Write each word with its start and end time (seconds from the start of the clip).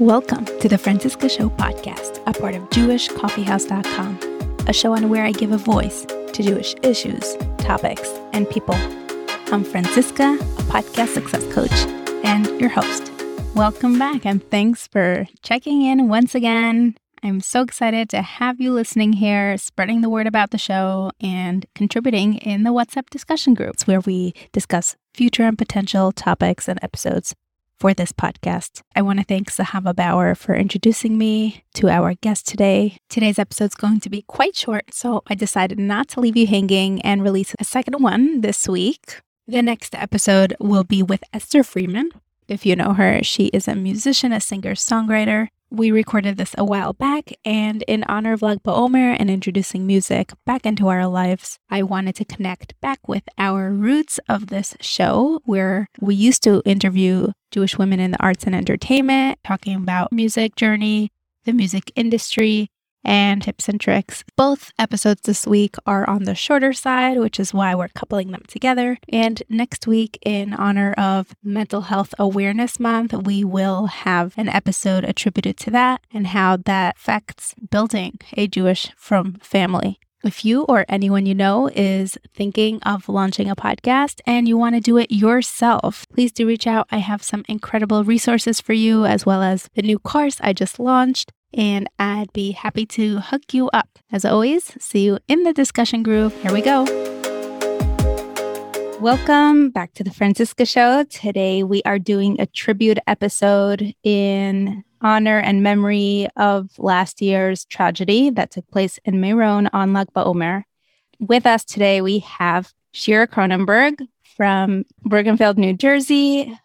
Welcome 0.00 0.46
to 0.60 0.66
the 0.66 0.78
Franciska 0.78 1.28
Show 1.28 1.50
podcast, 1.50 2.22
a 2.26 2.32
part 2.32 2.54
of 2.54 2.62
JewishCoffeehouse.com, 2.70 4.66
a 4.66 4.72
show 4.72 4.94
on 4.94 5.10
where 5.10 5.26
I 5.26 5.32
give 5.32 5.52
a 5.52 5.58
voice 5.58 6.06
to 6.06 6.42
Jewish 6.42 6.74
issues, 6.82 7.36
topics, 7.58 8.08
and 8.32 8.48
people. 8.48 8.76
I'm 9.52 9.62
Franciska, 9.62 10.40
a 10.40 10.62
podcast 10.72 11.08
success 11.08 11.44
coach, 11.52 11.70
and 12.24 12.46
your 12.58 12.70
host. 12.70 13.12
Welcome 13.54 13.98
back, 13.98 14.24
and 14.24 14.42
thanks 14.48 14.86
for 14.86 15.26
checking 15.42 15.82
in 15.82 16.08
once 16.08 16.34
again. 16.34 16.94
I'm 17.22 17.42
so 17.42 17.60
excited 17.60 18.08
to 18.08 18.22
have 18.22 18.58
you 18.58 18.72
listening 18.72 19.12
here, 19.12 19.58
spreading 19.58 20.00
the 20.00 20.08
word 20.08 20.26
about 20.26 20.50
the 20.50 20.56
show, 20.56 21.12
and 21.20 21.66
contributing 21.74 22.36
in 22.36 22.62
the 22.62 22.70
WhatsApp 22.70 23.10
discussion 23.10 23.52
groups 23.52 23.86
where 23.86 24.00
we 24.00 24.32
discuss 24.52 24.96
future 25.12 25.42
and 25.42 25.58
potential 25.58 26.10
topics 26.10 26.68
and 26.68 26.78
episodes 26.82 27.34
for 27.80 27.94
this 27.94 28.12
podcast. 28.12 28.82
I 28.94 29.00
want 29.00 29.18
to 29.18 29.24
thank 29.24 29.50
Zahava 29.50 29.96
Bauer 29.96 30.34
for 30.34 30.54
introducing 30.54 31.16
me 31.16 31.64
to 31.74 31.88
our 31.88 32.14
guest 32.14 32.46
today. 32.46 32.98
Today's 33.08 33.38
episode 33.38 33.70
is 33.70 33.74
going 33.74 34.00
to 34.00 34.10
be 34.10 34.22
quite 34.22 34.54
short, 34.54 34.92
so 34.92 35.22
I 35.28 35.34
decided 35.34 35.78
not 35.78 36.08
to 36.08 36.20
leave 36.20 36.36
you 36.36 36.46
hanging 36.46 37.00
and 37.00 37.22
release 37.22 37.56
a 37.58 37.64
second 37.64 38.02
one 38.02 38.42
this 38.42 38.68
week. 38.68 39.20
The 39.48 39.62
next 39.62 39.94
episode 39.94 40.54
will 40.60 40.84
be 40.84 41.02
with 41.02 41.24
Esther 41.32 41.64
Freeman. 41.64 42.10
If 42.46 42.66
you 42.66 42.76
know 42.76 42.92
her, 42.92 43.22
she 43.22 43.46
is 43.46 43.66
a 43.66 43.74
musician, 43.74 44.32
a 44.32 44.40
singer, 44.40 44.74
songwriter, 44.74 45.48
we 45.70 45.90
recorded 45.92 46.36
this 46.36 46.54
a 46.58 46.64
while 46.64 46.92
back, 46.92 47.32
and 47.44 47.82
in 47.82 48.04
honor 48.04 48.32
of 48.32 48.42
Lag 48.42 48.62
BaOmer 48.62 49.16
and 49.18 49.30
introducing 49.30 49.86
music 49.86 50.32
back 50.44 50.66
into 50.66 50.88
our 50.88 51.06
lives, 51.06 51.58
I 51.70 51.84
wanted 51.84 52.16
to 52.16 52.24
connect 52.24 52.78
back 52.80 53.06
with 53.06 53.22
our 53.38 53.70
roots 53.70 54.18
of 54.28 54.48
this 54.48 54.76
show, 54.80 55.40
where 55.44 55.86
we 56.00 56.14
used 56.16 56.42
to 56.42 56.62
interview 56.64 57.32
Jewish 57.52 57.78
women 57.78 58.00
in 58.00 58.10
the 58.10 58.22
arts 58.22 58.44
and 58.44 58.54
entertainment, 58.54 59.38
talking 59.44 59.76
about 59.76 60.12
music 60.12 60.56
journey, 60.56 61.10
the 61.44 61.52
music 61.52 61.92
industry, 61.94 62.68
and 63.04 63.42
tips 63.42 63.68
and 63.68 63.80
tricks. 63.80 64.24
Both 64.36 64.72
episodes 64.78 65.22
this 65.22 65.46
week 65.46 65.76
are 65.86 66.08
on 66.08 66.24
the 66.24 66.34
shorter 66.34 66.72
side, 66.72 67.18
which 67.18 67.40
is 67.40 67.54
why 67.54 67.74
we're 67.74 67.88
coupling 67.88 68.30
them 68.30 68.42
together. 68.46 68.98
And 69.08 69.42
next 69.48 69.86
week, 69.86 70.18
in 70.24 70.54
honor 70.54 70.92
of 70.94 71.34
Mental 71.42 71.82
Health 71.82 72.14
Awareness 72.18 72.78
Month, 72.78 73.12
we 73.12 73.44
will 73.44 73.86
have 73.86 74.34
an 74.36 74.48
episode 74.48 75.04
attributed 75.04 75.56
to 75.58 75.70
that 75.70 76.02
and 76.12 76.28
how 76.28 76.56
that 76.56 76.96
affects 76.96 77.54
building 77.70 78.18
a 78.36 78.46
Jewish 78.46 78.90
from 78.96 79.34
family. 79.42 79.98
If 80.22 80.44
you 80.44 80.64
or 80.64 80.84
anyone 80.86 81.24
you 81.24 81.34
know 81.34 81.70
is 81.74 82.18
thinking 82.34 82.82
of 82.82 83.08
launching 83.08 83.48
a 83.48 83.56
podcast 83.56 84.20
and 84.26 84.46
you 84.46 84.58
want 84.58 84.74
to 84.74 84.80
do 84.80 84.98
it 84.98 85.10
yourself, 85.10 86.04
please 86.12 86.30
do 86.30 86.46
reach 86.46 86.66
out. 86.66 86.86
I 86.90 86.98
have 86.98 87.22
some 87.22 87.42
incredible 87.48 88.04
resources 88.04 88.60
for 88.60 88.74
you, 88.74 89.06
as 89.06 89.24
well 89.24 89.42
as 89.42 89.70
the 89.74 89.80
new 89.80 89.98
course 89.98 90.36
I 90.42 90.52
just 90.52 90.78
launched 90.78 91.32
and 91.52 91.88
I'd 91.98 92.32
be 92.32 92.52
happy 92.52 92.86
to 92.86 93.18
hook 93.20 93.52
you 93.52 93.68
up. 93.70 93.98
As 94.12 94.24
always, 94.24 94.72
see 94.78 95.04
you 95.04 95.18
in 95.28 95.42
the 95.42 95.52
discussion 95.52 96.02
group. 96.02 96.32
Here 96.34 96.52
we 96.52 96.62
go. 96.62 96.84
Welcome 99.00 99.70
back 99.70 99.94
to 99.94 100.04
the 100.04 100.10
Franciska 100.10 100.68
Show. 100.68 101.04
Today 101.04 101.62
we 101.62 101.82
are 101.84 101.98
doing 101.98 102.38
a 102.38 102.46
tribute 102.46 102.98
episode 103.06 103.94
in 104.02 104.84
honor 105.00 105.38
and 105.38 105.62
memory 105.62 106.28
of 106.36 106.70
last 106.78 107.22
year's 107.22 107.64
tragedy 107.64 108.30
that 108.30 108.50
took 108.50 108.70
place 108.70 108.98
in 109.04 109.20
Meron 109.20 109.68
on 109.72 109.92
Lag 109.92 110.12
BaOmer. 110.12 110.64
With 111.18 111.46
us 111.46 111.64
today, 111.64 112.00
we 112.00 112.20
have 112.20 112.72
Shira 112.92 113.26
Kronenberg 113.26 114.06
from 114.36 114.84
Bergenfield, 115.06 115.56
New 115.56 115.74
Jersey, 115.74 116.58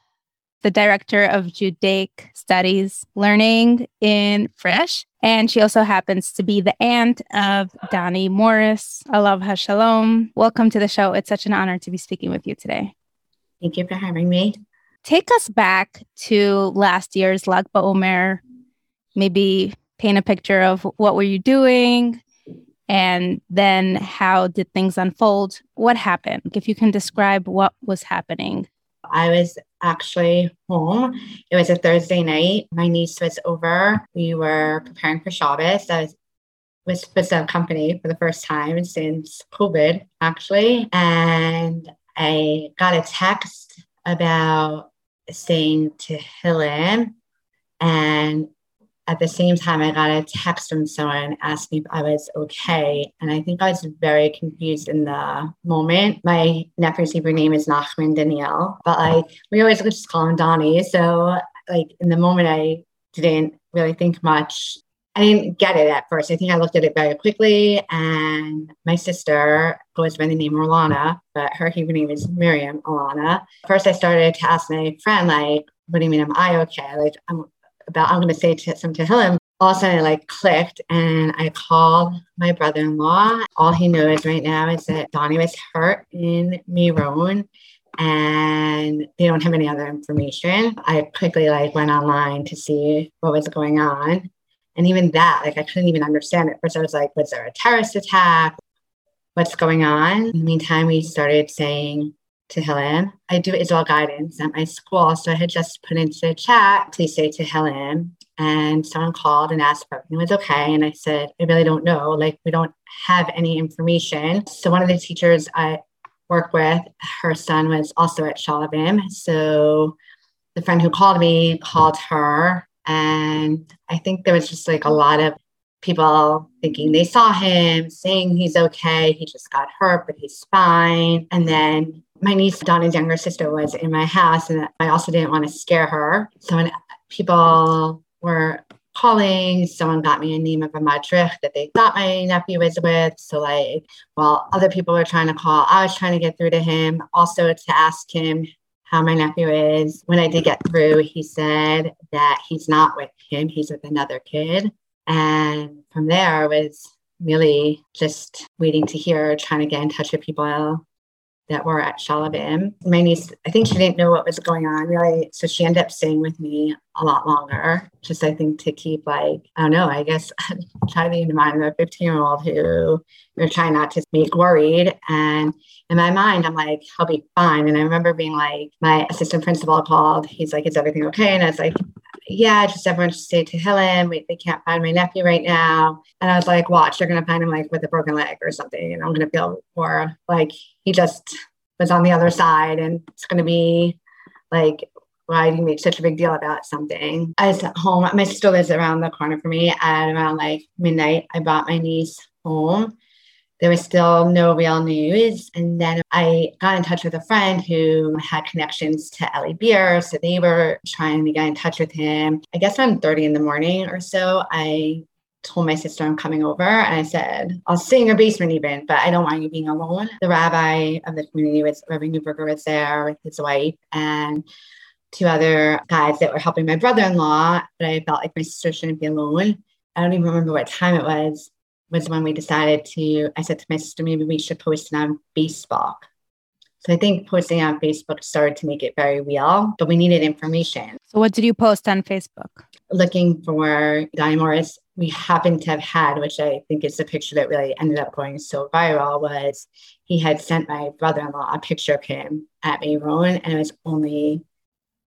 the 0.66 0.72
director 0.72 1.24
of 1.26 1.54
Judaic 1.54 2.32
Studies 2.34 3.06
Learning 3.14 3.88
in 4.02 4.50
Frisch. 4.56 5.06
And 5.22 5.52
she 5.52 5.62
also 5.62 5.84
happens 5.84 6.32
to 6.34 6.42
be 6.42 6.60
the 6.60 6.74
aunt 6.82 7.22
of 7.36 7.70
Donny 7.92 8.30
Morris. 8.30 9.04
Alav 9.10 9.44
Hashalom. 9.44 10.32
Welcome 10.34 10.72
to 10.72 10.80
the 10.80 10.88
show. 10.88 11.14
It's 11.14 11.30
such 11.30 11.46
an 11.46 11.54
honor 11.54 11.78
to 11.78 11.92
be 11.92 12.00
speaking 12.00 12.32
with 12.32 12.48
you 12.48 12.56
today. 12.56 12.96
Thank 13.62 13.78
you 13.78 13.86
for 13.86 13.94
having 13.94 14.28
me. 14.28 14.56
Take 15.04 15.30
us 15.36 15.50
back 15.50 16.04
to 16.22 16.72
last 16.74 17.16
year's 17.16 17.46
Lag 17.46 17.68
BaOmer. 17.72 18.40
Maybe 19.16 19.76
paint 20.00 20.18
a 20.18 20.24
picture 20.24 20.64
of 20.64 20.82
what 20.98 21.14
were 21.14 21.22
you 21.22 21.38
doing, 21.38 22.24
and 22.90 23.40
then 23.52 23.98
how 23.98 24.48
did 24.48 24.74
things 24.74 24.98
unfold? 24.98 25.62
What 25.76 25.96
happened? 25.96 26.54
If 26.56 26.68
you 26.68 26.74
can 26.74 26.90
describe 26.90 27.48
what 27.48 27.74
was 27.84 28.02
happening. 28.02 28.68
I 29.12 29.30
was 29.30 29.60
actually 29.86 30.50
home. 30.68 31.14
It 31.52 31.56
was 31.56 31.70
a 31.70 31.76
Thursday 31.76 32.24
night. 32.24 32.68
My 32.72 32.88
niece 32.88 33.22
was 33.22 33.40
over. 33.46 34.06
We 34.14 34.34
were 34.34 34.82
preparing 34.86 35.22
for 35.22 35.32
Shabbos. 35.32 35.90
I 35.90 36.10
was 36.86 37.06
with 37.16 37.30
the 37.30 37.46
company 37.48 38.00
for 38.02 38.08
the 38.08 38.18
first 38.18 38.44
time 38.44 38.84
since 38.84 39.42
COVID, 39.54 40.06
actually. 40.20 40.90
And 40.92 41.90
I 42.18 42.70
got 42.78 42.96
a 42.96 43.02
text 43.08 43.82
about 44.06 44.92
saying 45.30 45.92
to 46.00 46.18
Tehillim. 46.18 47.14
And 47.80 48.48
at 49.08 49.20
the 49.20 49.28
same 49.28 49.56
time, 49.56 49.82
I 49.82 49.92
got 49.92 50.10
a 50.10 50.24
text 50.24 50.70
from 50.70 50.88
someone 50.88 51.38
asking 51.42 51.80
if 51.80 51.86
I 51.92 52.02
was 52.02 52.30
okay. 52.36 53.14
And 53.22 53.32
I 53.32 53.42
think 53.42 53.62
I 53.62 53.70
was 53.70 53.86
very 54.00 54.32
confused 54.32 54.90
in 54.90 55.06
the 55.06 55.54
moment. 55.64 56.22
My 56.24 56.66
nephew's 56.78 57.12
Hebrew 57.12 57.34
name 57.34 57.54
is 57.54 57.68
Nachman 57.68 58.16
Daniel, 58.16 58.78
but 58.84 58.98
like 58.98 59.26
we 59.52 59.62
always 59.62 59.82
just 59.82 60.10
call 60.10 60.28
him 60.28 60.36
Donny. 60.36 60.84
So 60.84 61.38
like 61.70 61.88
in 62.00 62.10
the 62.10 62.18
moment, 62.18 62.48
I 62.48 62.84
didn't 63.14 63.56
really 63.74 63.94
think 63.94 64.24
much. 64.24 64.78
I 65.18 65.22
didn't 65.22 65.60
get 65.60 65.78
it 65.78 65.88
at 65.88 66.10
first. 66.10 66.30
I 66.30 66.36
think 66.36 66.52
I 66.52 66.58
looked 66.58 66.76
at 66.76 66.84
it 66.84 66.94
very 66.94 67.16
quickly. 67.16 67.82
And 67.90 68.74
my 68.86 68.96
sister 68.96 69.80
goes 69.96 70.18
by 70.18 70.28
the 70.28 70.36
name 70.36 70.52
Rolana, 70.52 71.22
but 71.34 71.54
her 71.54 71.70
Hebrew 71.70 71.94
name 71.94 72.10
is 72.10 72.28
Miriam 72.28 72.82
Alana. 72.82 73.46
First, 73.66 73.88
I 73.88 73.94
started 73.94 74.34
to 74.34 74.52
ask 74.52 74.70
my 74.70 74.98
friend, 75.02 75.30
like, 75.30 75.66
what 75.88 76.00
do 76.00 76.06
you 76.06 76.12
mean, 76.12 76.20
am 76.20 76.36
I 76.36 76.58
okay? 76.58 76.98
Like, 76.98 77.14
I'm 77.30 77.46
about 77.88 78.10
I'm 78.10 78.22
going 78.22 78.34
to 78.34 78.40
say 78.40 78.56
to, 78.56 78.74
Tehillim. 78.74 79.38
All 79.62 79.72
of 79.72 79.78
a 79.78 79.80
sudden, 79.80 80.04
like 80.04 80.28
clicked, 80.28 80.82
and 80.90 81.34
I 81.38 81.50
called 81.50 82.14
my 82.38 82.52
brother-in-law. 82.52 83.46
All 83.56 83.72
he 83.72 83.88
knows 83.88 84.26
right 84.26 84.44
now 84.44 84.70
is 84.70 84.86
that 84.88 85.12
Donny 85.12 85.38
was 85.38 85.56
hurt 85.74 86.06
in 86.12 86.60
Meron, 86.68 87.48
and 87.98 89.08
they 89.18 89.28
don't 89.28 89.44
have 89.44 89.54
any 89.54 89.70
other 89.70 89.88
information. 89.88 90.76
I 90.84 91.10
quickly 91.16 91.50
like 91.50 91.74
went 91.74 91.90
online 91.90 92.44
to 92.46 92.56
see 92.58 93.14
what 93.22 93.32
was 93.32 93.48
going 93.48 93.80
on, 93.80 94.30
and 94.76 94.88
even 94.88 95.12
that, 95.12 95.44
like 95.46 95.58
I 95.58 95.64
couldn't 95.64 95.88
even 95.88 96.04
understand 96.04 96.50
it. 96.50 96.58
First, 96.62 96.76
I 96.76 96.82
was 96.82 96.94
like, 96.94 97.16
"Was 97.16 97.30
there 97.30 97.46
a 97.46 97.54
terrorist 97.54 97.96
attack? 97.96 98.58
What's 99.36 99.56
going 99.56 99.86
on?" 99.86 100.26
In 100.28 100.40
the 100.40 100.44
meantime, 100.44 100.88
we 100.88 101.02
started 101.02 101.50
saying 101.50 102.14
Tehillim. 102.50 103.12
I 103.30 103.40
do 103.40 103.54
Israel 103.54 103.84
guidance 103.84 104.40
at 104.40 104.54
my 104.54 104.64
school. 104.64 105.16
So 105.16 105.32
I 105.32 105.36
had 105.36 105.50
just 105.50 105.82
put 105.84 105.98
into 105.98 106.20
the 106.22 106.36
chat, 106.36 106.92
please 106.92 107.16
say 107.16 107.30
Tehillim. 107.30 108.12
And 108.38 108.86
someone 108.86 109.14
called 109.14 109.52
and 109.52 109.62
asked 109.62 109.86
if 109.86 109.98
everything 109.98 110.18
was 110.18 110.32
okay. 110.32 110.74
And 110.74 110.84
I 110.84 110.92
said, 110.92 111.30
I 111.40 111.46
really 111.46 111.64
don't 111.64 111.86
know. 111.86 112.10
Like, 112.10 112.38
we 112.44 112.52
don't 112.52 112.74
have 113.08 113.32
any 113.34 113.58
information. 113.58 114.46
So 114.48 114.70
one 114.70 114.82
of 114.82 114.90
the 114.90 114.98
teachers 114.98 115.48
I 115.56 115.80
work 116.30 116.52
with, 116.52 116.82
her 117.22 117.34
son 117.34 117.70
was 117.70 117.94
also 117.96 118.26
at 118.26 118.38
Shaalvim. 118.38 119.10
So 119.10 119.96
the 120.56 120.62
friend 120.62 120.82
who 120.82 120.90
called 120.90 121.20
me 121.20 121.58
called 121.60 121.98
her. 122.10 122.68
And 122.86 123.74
I 123.90 123.98
think 123.98 124.26
there 124.26 124.34
was 124.34 124.50
just 124.50 124.68
like 124.68 124.86
a 124.86 124.90
lot 124.90 125.20
of 125.20 125.34
people 125.82 126.50
thinking 126.62 126.92
they 126.92 127.04
saw 127.04 127.32
him, 127.32 127.90
saying 127.90 128.36
he's 128.36 128.56
okay, 128.56 129.12
he 129.12 129.26
just 129.26 129.50
got 129.52 129.70
hurt, 129.80 130.08
but 130.08 130.16
he's 130.18 130.44
fine. 130.52 131.28
And 131.32 131.48
then 131.48 132.04
my 132.26 132.34
niece 132.34 132.58
Donna's 132.58 132.96
younger 132.96 133.18
sister 133.18 133.52
was 133.52 133.76
in 133.76 133.92
my 133.92 134.04
house, 134.04 134.50
and 134.50 134.68
I 134.80 134.88
also 134.88 135.12
didn't 135.12 135.30
want 135.30 135.46
to 135.46 135.54
scare 135.54 135.86
her. 135.86 136.28
So 136.40 136.56
when 136.56 136.72
people 137.08 138.04
were 138.20 138.66
calling, 138.98 139.68
someone 139.68 140.02
got 140.02 140.20
me 140.22 140.36
a 140.36 140.40
name 140.40 140.64
of 140.64 140.72
a 140.74 140.82
madrich 140.82 141.34
that 141.44 141.54
they 141.54 141.70
thought 141.76 141.94
my 141.94 142.26
nephew 142.26 142.58
was 142.58 142.80
with. 142.82 143.14
So 143.18 143.40
like, 143.40 143.86
while 144.16 144.50
other 144.54 144.70
people 144.70 144.96
were 144.96 145.04
trying 145.04 145.28
to 145.28 145.36
call, 145.36 145.68
I 145.70 145.84
was 145.84 145.96
trying 145.96 146.14
to 146.14 146.20
get 146.20 146.36
through 146.36 146.50
to 146.50 146.60
him, 146.60 147.04
also 147.14 147.54
to 147.54 147.64
ask 147.70 148.10
him 148.12 148.48
how 148.86 149.04
my 149.04 149.14
nephew 149.14 149.48
is. 149.48 150.02
When 150.08 150.18
I 150.18 150.28
did 150.28 150.46
get 150.46 150.66
through, 150.68 151.04
he 151.04 151.22
said 151.22 151.94
that 152.12 152.42
he's 152.50 152.68
not 152.68 152.98
with 152.98 153.12
him; 153.30 153.50
he's 153.50 153.70
with 153.70 153.84
another 153.84 154.18
kid. 154.18 154.72
And 155.06 155.84
from 155.94 156.08
there, 156.08 156.34
I 156.34 156.48
was 156.48 156.92
really 157.20 157.84
just 157.94 158.48
waiting 158.58 158.88
to 158.88 158.98
hear, 158.98 159.36
trying 159.36 159.60
to 159.60 159.68
get 159.68 159.84
in 159.84 159.90
touch 159.90 160.12
with 160.12 160.22
people 160.22 160.44
that 161.50 161.66
were 161.66 161.82
at 161.82 162.00
Shaalvim. 162.00 162.74
My 162.86 163.02
niece, 163.02 163.32
I 163.46 163.52
think 163.52 163.68
she 163.68 163.76
didn't 163.76 163.98
know 163.98 164.10
what 164.10 164.26
was 164.26 164.40
going 164.40 164.66
on 164.66 164.88
really. 164.88 165.30
So 165.32 165.48
she 165.48 165.64
ended 165.64 165.84
up 165.84 165.92
staying 165.92 166.22
with 166.22 166.40
me 166.40 166.76
a 166.96 167.04
lot 167.04 167.28
longer, 167.28 167.90
just 168.02 168.24
I 168.24 168.34
think 168.34 168.60
to 168.64 168.72
keep 168.72 169.06
like, 169.06 169.42
I 169.56 169.64
don't 169.64 169.72
know, 169.72 169.88
I 169.88 170.04
guess 170.04 170.32
try 170.90 171.04
to 171.04 171.10
be 171.10 171.22
in 171.22 171.36
mind 171.36 171.62
of 171.62 171.72
a 171.72 171.76
15 171.78 172.06
year 172.06 172.18
old 172.18 172.44
who 172.44 173.04
you're 173.36 173.50
trying 173.50 173.74
not 173.74 173.92
to 173.92 174.04
make 174.12 174.36
worried. 174.36 174.98
And 175.08 175.54
in 175.90 175.98
my 175.98 176.10
mind, 176.10 176.46
I'm 176.46 176.56
like, 176.56 176.82
I'll 176.98 177.06
be 177.06 177.26
fine. 177.36 177.68
And 177.68 177.78
I 177.78 177.82
remember 177.82 178.14
being 178.14 178.34
like, 178.34 178.72
my 178.82 179.06
assistant 179.10 179.44
principal 179.44 179.82
called, 179.84 180.26
he's 180.26 180.54
like, 180.54 180.66
is 180.66 180.78
everything 180.78 181.06
okay? 181.08 181.36
And 181.36 181.44
I 181.44 181.48
was 181.48 181.60
like, 181.60 181.76
yeah, 182.28 182.66
just 182.66 182.88
everyone 182.88 183.12
just 183.12 183.26
stay 183.26 183.46
Tehillim. 183.46 184.26
They 184.28 184.36
can't 184.36 184.64
find 184.66 184.84
my 184.84 184.92
nephew 184.92 185.24
right 185.24 185.44
now. 185.44 186.02
And 186.22 186.32
I 186.32 186.36
was 186.36 186.48
like, 186.48 186.70
watch, 186.70 186.98
they're 186.98 187.08
going 187.08 187.20
to 187.20 187.26
find 187.26 187.44
him 187.44 187.50
like 187.50 187.72
with 187.72 187.84
a 187.84 187.88
broken 187.88 188.16
leg 188.16 188.38
or 188.42 188.52
something. 188.52 188.94
And 188.94 189.04
I'm 189.04 189.14
going 189.14 189.28
to 189.28 189.30
feel 189.30 189.60
more 189.76 190.18
like 190.28 190.52
he 190.84 190.92
just 190.92 191.36
was 191.80 191.92
on 191.92 192.04
the 192.04 192.12
other 192.12 192.30
side 192.30 192.80
and 192.80 193.02
it's 193.10 193.26
going 193.26 193.38
to 193.38 193.44
be 193.44 194.00
like, 194.52 194.90
why 195.28 195.50
do 195.50 195.58
you 195.58 195.64
make 195.64 195.80
such 195.80 196.00
a 196.00 196.04
big 196.04 196.18
deal 196.18 196.34
about 196.34 196.66
something? 196.66 197.34
I 197.38 197.48
was 197.48 197.64
at 197.64 197.78
home. 197.78 198.08
My 198.14 198.24
sister 198.24 198.52
lives 198.52 198.72
around 198.72 199.02
the 199.02 199.10
corner 199.10 199.40
for 199.40 199.48
me. 199.48 199.74
At 199.82 200.10
around 200.10 200.38
like 200.38 200.64
midnight, 200.78 201.26
I 201.34 201.40
brought 201.40 201.68
my 201.68 201.80
niece 201.80 202.18
home 202.44 202.98
there 203.62 203.70
was 203.70 203.82
still 203.82 204.30
no 204.30 204.56
real 204.56 204.84
news. 204.84 205.50
And 205.56 205.80
then 205.80 206.02
I 206.12 206.52
got 206.60 206.78
in 206.78 206.84
touch 206.84 207.04
with 207.04 207.14
a 207.14 207.22
friend 207.22 207.64
who 207.64 208.18
had 208.18 208.46
connections 208.46 209.10
to 209.12 209.30
Eli 209.36 209.54
Beer. 209.54 210.02
So 210.02 210.18
they 210.22 210.40
were 210.40 210.80
trying 210.86 211.24
to 211.26 211.32
get 211.32 211.48
in 211.48 211.56
touch 211.56 211.80
with 211.80 211.92
him. 211.92 212.42
I 212.54 212.58
guess 212.58 212.78
around 212.78 213.02
30 213.02 213.26
in 213.26 213.34
the 213.34 213.40
morning 213.40 213.88
or 213.88 214.00
so, 214.00 214.44
I 214.52 215.04
told 215.44 215.68
my 215.68 215.76
sister 215.76 216.04
I'm 216.04 216.18
coming 216.18 216.44
over 216.44 216.64
and 216.64 216.96
I 216.96 217.04
said, 217.04 217.62
I'll 217.68 217.78
stay 217.78 218.02
in 218.02 218.08
your 218.08 218.16
basement 218.16 218.52
even, 218.52 218.86
but 218.86 218.98
I 218.98 219.12
don't 219.12 219.24
want 219.24 219.42
you 219.42 219.50
being 219.50 219.70
alone. 219.70 220.10
The 220.20 220.28
rabbi 220.28 221.00
of 221.06 221.16
the 221.16 221.28
community 221.28 221.64
was 221.64 221.84
Rabbi 221.88 222.08
Newberger 222.08 222.50
was 222.50 222.64
there 222.64 223.06
with 223.06 223.18
his 223.24 223.40
wife 223.40 223.76
and 223.92 224.44
two 225.12 225.28
other 225.28 225.80
guys 225.88 226.20
that 226.20 226.34
were 226.34 226.40
helping 226.40 226.66
my 226.66 226.76
brother-in-law, 226.76 227.62
but 227.80 227.88
I 227.88 228.02
felt 228.02 228.22
like 228.22 228.36
my 228.36 228.42
sister 228.42 228.74
shouldn't 228.74 229.00
be 229.00 229.06
alone. 229.06 229.64
I 229.96 230.02
don't 230.02 230.14
even 230.14 230.26
remember 230.26 230.52
what 230.52 230.68
time 230.68 230.96
it 230.96 231.04
was 231.04 231.52
was 231.92 232.10
when 232.10 232.24
we 232.24 232.34
decided 232.34 232.86
to, 232.86 233.30
I 233.36 233.42
said 233.42 233.60
to 233.60 233.66
my 233.70 233.78
sister, 233.78 234.04
maybe 234.04 234.24
we 234.24 234.40
should 234.40 234.60
post 234.60 234.92
it 234.92 234.96
on 234.96 235.20
Facebook. 235.38 235.96
So 236.80 236.94
I 236.94 236.98
think 236.98 237.28
posting 237.28 237.64
on 237.64 237.80
Facebook 237.80 238.24
started 238.24 238.58
to 238.58 238.68
make 238.68 238.84
it 238.84 238.94
very 238.96 239.20
real, 239.20 239.74
but 239.80 239.88
we 239.88 239.98
needed 239.98 240.22
information. 240.22 240.98
So 241.08 241.20
what 241.20 241.32
did 241.32 241.44
you 241.44 241.54
post 241.54 241.88
on 241.88 242.04
Facebook? 242.04 242.52
Looking 242.92 243.42
for 243.42 244.06
Guy 244.16 244.36
Morris, 244.36 244.78
we 244.96 245.10
happened 245.10 245.64
to 245.64 245.72
have 245.72 245.80
had, 245.80 246.20
which 246.20 246.40
I 246.40 246.62
think 246.68 246.84
is 246.84 246.98
the 246.98 247.06
picture 247.06 247.36
that 247.36 247.50
really 247.50 247.76
ended 247.80 247.98
up 247.98 248.14
going 248.16 248.38
so 248.38 248.70
viral, 248.72 249.20
was 249.20 249.68
he 250.04 250.20
had 250.20 250.40
sent 250.40 250.70
my 250.70 250.92
brother-in-law 251.00 251.54
a 251.54 251.60
picture 251.60 251.96
of 251.96 252.04
him 252.04 252.48
at 252.62 252.82
Meron, 252.82 253.38
and 253.38 253.54
it 253.54 253.58
was 253.58 253.74
only 253.84 254.44